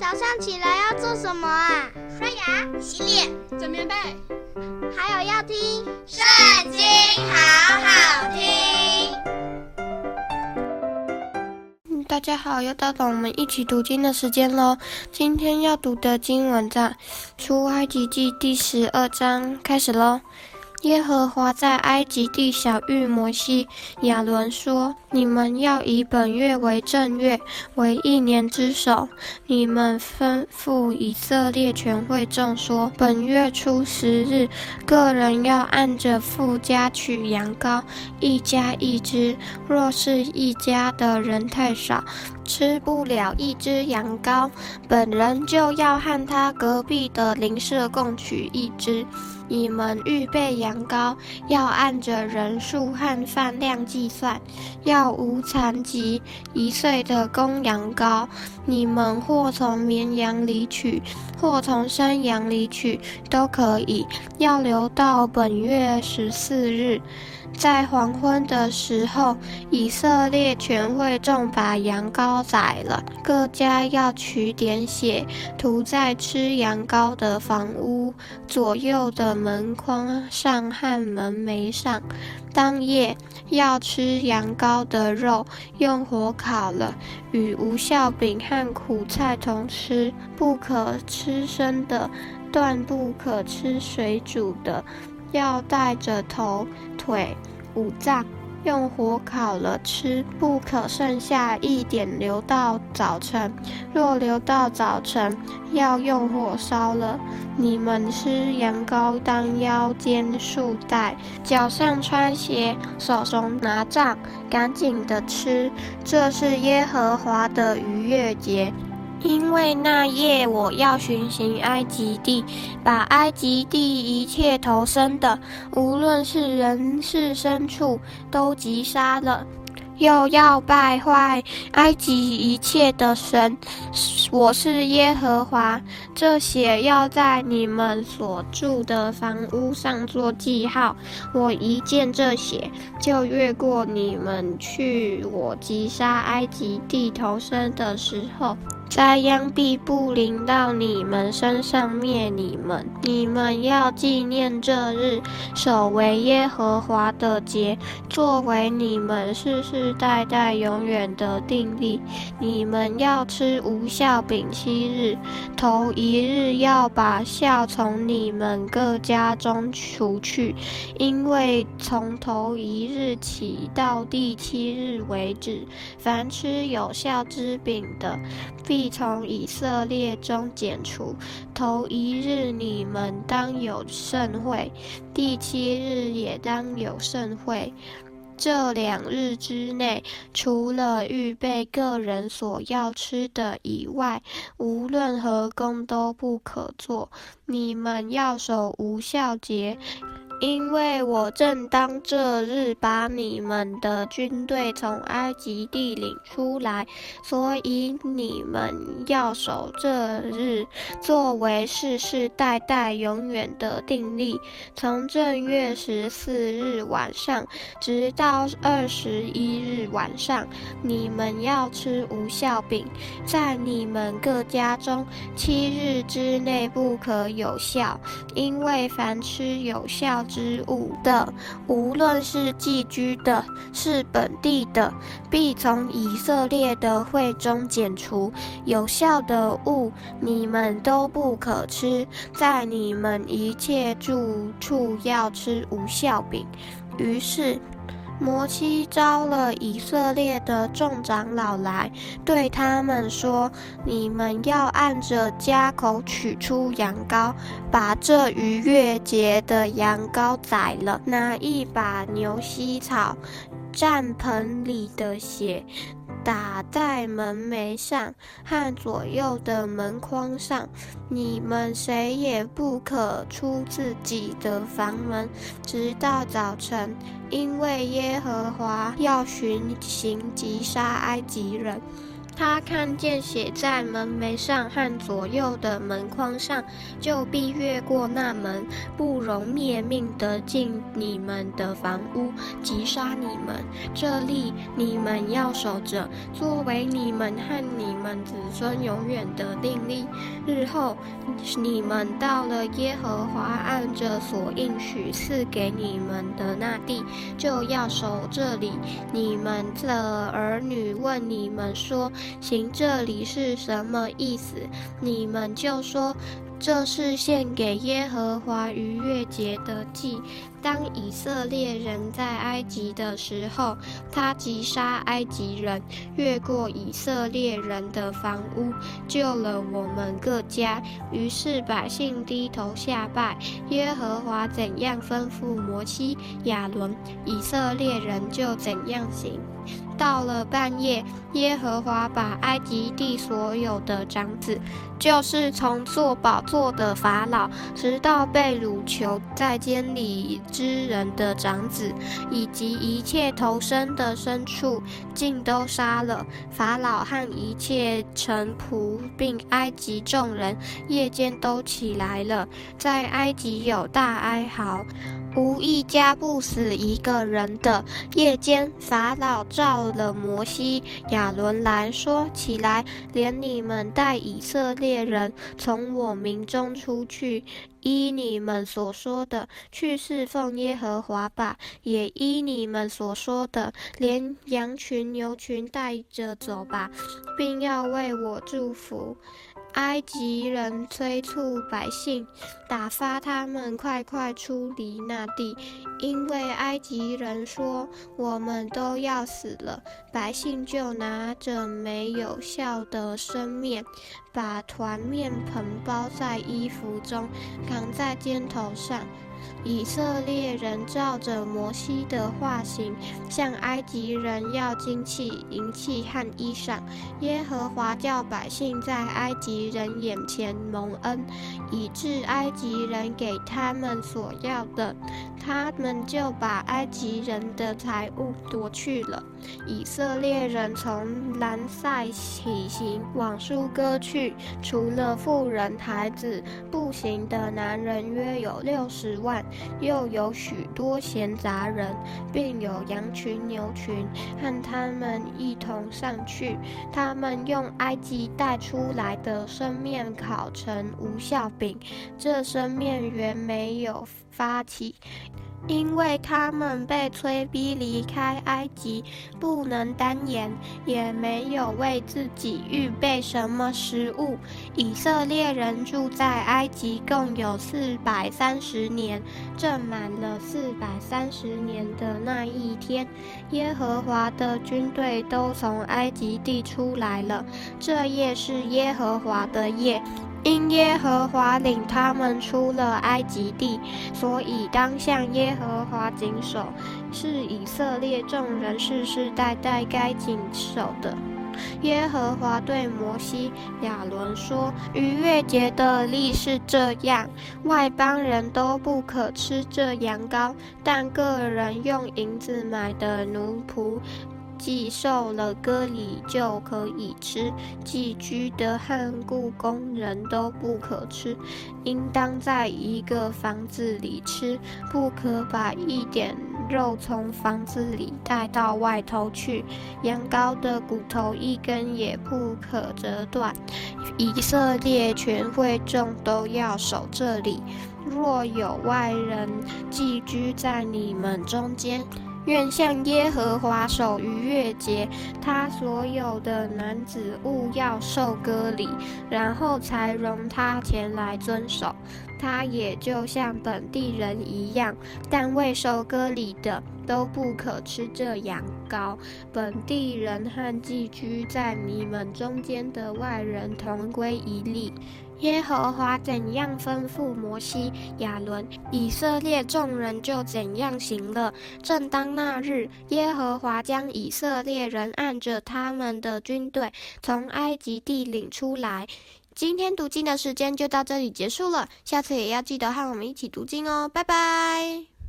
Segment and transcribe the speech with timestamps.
[0.00, 1.90] 早上起来要做什么啊？
[2.18, 3.94] 刷牙、洗脸、整棉被，
[4.96, 5.54] 还有要听
[6.06, 6.24] 《圣
[6.72, 6.80] 经》，
[7.30, 9.14] 好好听。
[12.08, 14.78] 大家好，又到了我们一起读经的时间喽。
[15.12, 16.88] 今天要读的经文在
[17.36, 20.22] 《出埃及记》第十二章，开始喽。
[20.82, 23.68] 耶和华在埃及地晓諭摩西、
[24.00, 27.38] 亚伦说：“你们要以本月为正月，
[27.74, 29.06] 为一年之首。
[29.46, 34.48] 你们吩咐以色列全会众说：本月初十日，
[34.86, 37.82] 各人要按着父家取羊羔，
[38.18, 39.36] 一家一只。
[39.68, 42.02] 若是一家的人太少，
[42.50, 44.50] 吃不了一只羊羔，
[44.88, 49.06] 本人就要和他隔壁的邻舍共取一只。”
[49.46, 51.16] 你们预备羊羔，
[51.48, 54.40] 要按着人数和饭量计算，
[54.84, 56.22] 要无残疾
[56.52, 58.26] 一岁的公羊羔。
[58.64, 61.02] 你们或从绵羊里取，
[61.40, 64.06] 或从山羊里取，都可以。
[64.38, 67.00] 要留到本月十四日。
[67.56, 69.36] 在黄昏的时候，
[69.70, 75.26] 以色列全会众把羊羔宰了，各家要取点血，
[75.58, 78.14] 涂在吃羊羔的房屋
[78.46, 82.00] 左右的门框上和门楣上。
[82.54, 83.14] 当夜
[83.50, 85.44] 要吃羊羔的肉，
[85.78, 86.94] 用火烤了，
[87.30, 92.08] 与无酵饼和苦菜同吃，不可吃生的，
[92.50, 94.82] 断不可吃水煮的。
[95.32, 96.66] 要带着头、
[96.98, 97.36] 腿、
[97.74, 98.24] 五脏，
[98.64, 103.52] 用火烤了吃，不可剩下一点留到早晨。
[103.94, 105.36] 若留到早晨，
[105.72, 107.18] 要用火烧了。
[107.56, 114.16] 你们吃羊羔，当腰间束带，脚上穿鞋，手中拿杖，
[114.48, 115.70] 赶紧的吃。
[116.04, 118.72] 这是耶和华的逾越节。
[119.22, 122.44] 因为那夜我要巡行埃及地，
[122.82, 125.38] 把埃及地一切投生的，
[125.74, 129.46] 无论是人是牲畜，都击杀了。
[129.98, 133.54] 又要败坏埃及一切的神，
[134.30, 135.78] 我是耶和华。
[136.14, 140.96] 这血要在你们所住的房屋上做记号。
[141.34, 145.22] 我一见这血，就越过你们去。
[145.26, 148.56] 我击杀埃及地头生的时候。
[148.90, 152.84] 灾殃必不临到你们身上灭你们。
[153.02, 155.22] 你们要纪念这日，
[155.54, 157.78] 守为耶和华的节，
[158.08, 162.00] 作为你们世世代代永远的定例。
[162.40, 165.16] 你们要吃无酵饼七日，
[165.56, 170.52] 头一日要把酵从你们各家中除去，
[170.98, 175.64] 因为从头一日起到第七日为止，
[175.96, 178.18] 凡吃有酵之饼的，
[178.66, 178.79] 必。
[178.80, 181.14] 必从以色列中剪除。
[181.52, 184.72] 头一日你们当有盛会，
[185.12, 187.74] 第七日也当有盛会。
[188.38, 190.02] 这两日之内，
[190.32, 194.22] 除了预备个人所要吃的以外，
[194.56, 197.10] 无论何工都不可做。
[197.44, 199.76] 你们要守无酵节。
[200.40, 206.86] 因为我正当这日把你们的军队从埃及地领出来，
[207.22, 208.74] 所以你们
[209.06, 210.66] 要守这日，
[211.00, 214.40] 作为世世代代永远的定例。
[214.74, 217.46] 从正月十四日晚上
[217.80, 220.46] 直到二十一日晚上，
[220.82, 222.86] 你们要吃无效饼，
[223.26, 228.00] 在你们各家中七日之内不可有效，
[228.34, 231.30] 因为凡吃有效之物的，
[231.66, 234.90] 无论是寄居的，是本地的，
[235.28, 238.32] 必从以色列的会中剪除。
[238.64, 246.46] 有效的物，你们都不可吃，在你们一切住处要吃无效饼。
[246.96, 247.58] 于是。
[248.20, 251.90] 摩西招了以色列的众长老来，
[252.24, 253.50] 对他们说
[253.84, 257.32] ：“你们要按着家口取出羊羔，
[257.70, 263.16] 把这逾越节的羊羔宰了，拿一把牛膝草，
[263.72, 265.64] 蘸盆里的血。”
[266.24, 268.14] 打在门楣上
[268.44, 270.68] 和左右的门框上，
[271.08, 275.28] 你们谁也不可出自己的房门，
[275.66, 276.94] 直到早晨，
[277.30, 281.80] 因为耶和华要巡行击杀埃及人。
[282.40, 286.64] 他看见写在门楣上和左右的门框上，
[286.98, 288.64] 就必越过那门，
[288.96, 292.32] 不容灭命的进你们的房屋，
[292.62, 293.62] 击杀你们。
[293.92, 300.06] 这例你们要守着，作为你们和你们子孙永远的定例。
[300.46, 300.96] 日后
[301.58, 307.04] 你们到了耶和华按着所应许赐给你们的那地，
[307.36, 308.72] 就要守这里。
[309.12, 312.10] 你们的儿女问你们说
[312.40, 314.56] ：“行这里是什么意思？”
[315.00, 316.14] 你们就说。
[316.62, 320.20] 这是献给耶和华逾越节的祭。
[320.60, 323.74] 当以色列人在埃及的时候，
[324.12, 325.80] 他击杀埃及人，
[326.16, 328.74] 越过以色列人的房屋，
[329.08, 330.82] 救了我们各家。
[331.10, 333.38] 于是百姓低头下拜，
[333.70, 336.94] 耶和华怎样吩咐摩西、亚伦，
[337.24, 339.40] 以色列人就怎样行。
[339.96, 341.04] 到了半夜，
[341.34, 344.58] 耶和华把埃及地所有的长子，
[344.98, 351.92] 就是从坐宝座的法老，直到被掳囚在监里之人的长子，
[352.30, 356.24] 以及一切头生的牲畜，尽都杀了。
[356.50, 360.56] 法老和一切臣仆，并埃及众人，
[360.88, 362.48] 夜间都起来了，
[362.78, 364.84] 在埃及有大哀嚎。
[365.36, 367.84] 无一家不死一个人的。
[368.14, 377.44] 夜间，法老召了摩西、亚伦来说：“起来，连你们带以色列人从我民中出去，
[377.80, 386.90] 依你们所说的去侍奉耶和华吧；也依你们所说的，连羊群、牛群带着走吧，
[387.38, 389.16] 并要为我祝福。”
[389.74, 392.26] 埃及人催促百姓，
[392.68, 395.56] 打发他们快快出离那地，
[396.00, 399.82] 因为埃及人说：“我们都要死了。”
[400.12, 403.84] 百姓就拿着没有笑的生面，
[404.32, 407.28] 把团面盆包在衣服中，
[407.68, 409.06] 扛在肩头上。
[409.64, 412.94] 以色列人照着摩西的话行，
[413.28, 416.78] 向埃及人要金器、银器和衣裳。
[417.20, 421.24] 耶和华叫百姓在埃及人眼前蒙恩，
[421.70, 424.94] 以致埃及人给他们所要的，
[425.44, 429.22] 他们就把埃及人的财物夺去了。
[429.66, 439.29] 以色列人从兰塞起行往苏割去，除了妇人、孩子，步行的男人约有六十万。
[439.80, 441.94] 又有许多闲杂人，
[442.32, 444.06] 并有羊群、牛群，
[444.40, 446.56] 和他们一同上去。
[446.92, 451.78] 他们用埃及带出来的生面烤成无效饼，
[452.18, 454.94] 这生面原没有发起。
[455.66, 459.04] 因为他们被催逼离开埃及，
[459.38, 460.50] 不能单言，
[460.84, 464.36] 也没有为自己预备什么食物。
[464.74, 469.22] 以色列人住在埃及共有四百三十年，
[469.56, 473.06] 正满了四百三十年的那一天，
[473.50, 477.44] 耶和华的军队都从埃及地出来了。
[477.78, 480.02] 这夜是耶和华的夜。
[480.42, 483.78] 因耶和华领他们出了埃及地，
[484.14, 486.66] 所以当向耶和华谨守，
[487.12, 491.14] 是以色列众人世世代代该谨守的。
[491.82, 493.52] 耶和华对摩西、
[493.82, 497.28] 亚伦说：“逾越节的例是这样，
[497.64, 503.98] 外邦人都不可吃这羊羔，但个人用银子买的奴仆。”
[504.60, 507.50] 既受了割礼，就可以吃；
[507.82, 511.34] 寄居的和雇工人都不可吃，
[511.84, 514.60] 应当在一个房子里吃，
[514.92, 516.36] 不可把一点
[516.68, 519.64] 肉从房子里带到外头去。
[520.02, 523.54] 羊羔的骨头一根也不可折断。
[524.18, 527.62] 以色列全会众都要守这里。
[528.04, 529.48] 若有外人
[529.88, 532.02] 寄居在你们中间，
[532.46, 535.08] 愿向耶和华守逾越节，
[535.42, 538.88] 他所有的男子务要受割礼，
[539.28, 541.94] 然后才容他前来遵守。
[542.38, 544.96] 他也就像本地人一样，
[545.28, 549.14] 但未受割礼的都不可吃这羊羔。
[549.52, 554.94] 本地人和寄居在你们中间的外人同归一例。
[555.40, 561.52] 耶和华怎样吩咐摩西、亚伦，以色列众人就怎样行了。
[561.82, 566.92] 正当那日，耶和华将以色列人按着他们的军队
[567.22, 569.06] 从埃及地领出来。
[569.54, 575.19] 今天读经的时间就到这里结束了，下次也要记得和我们一起读经哦，拜拜。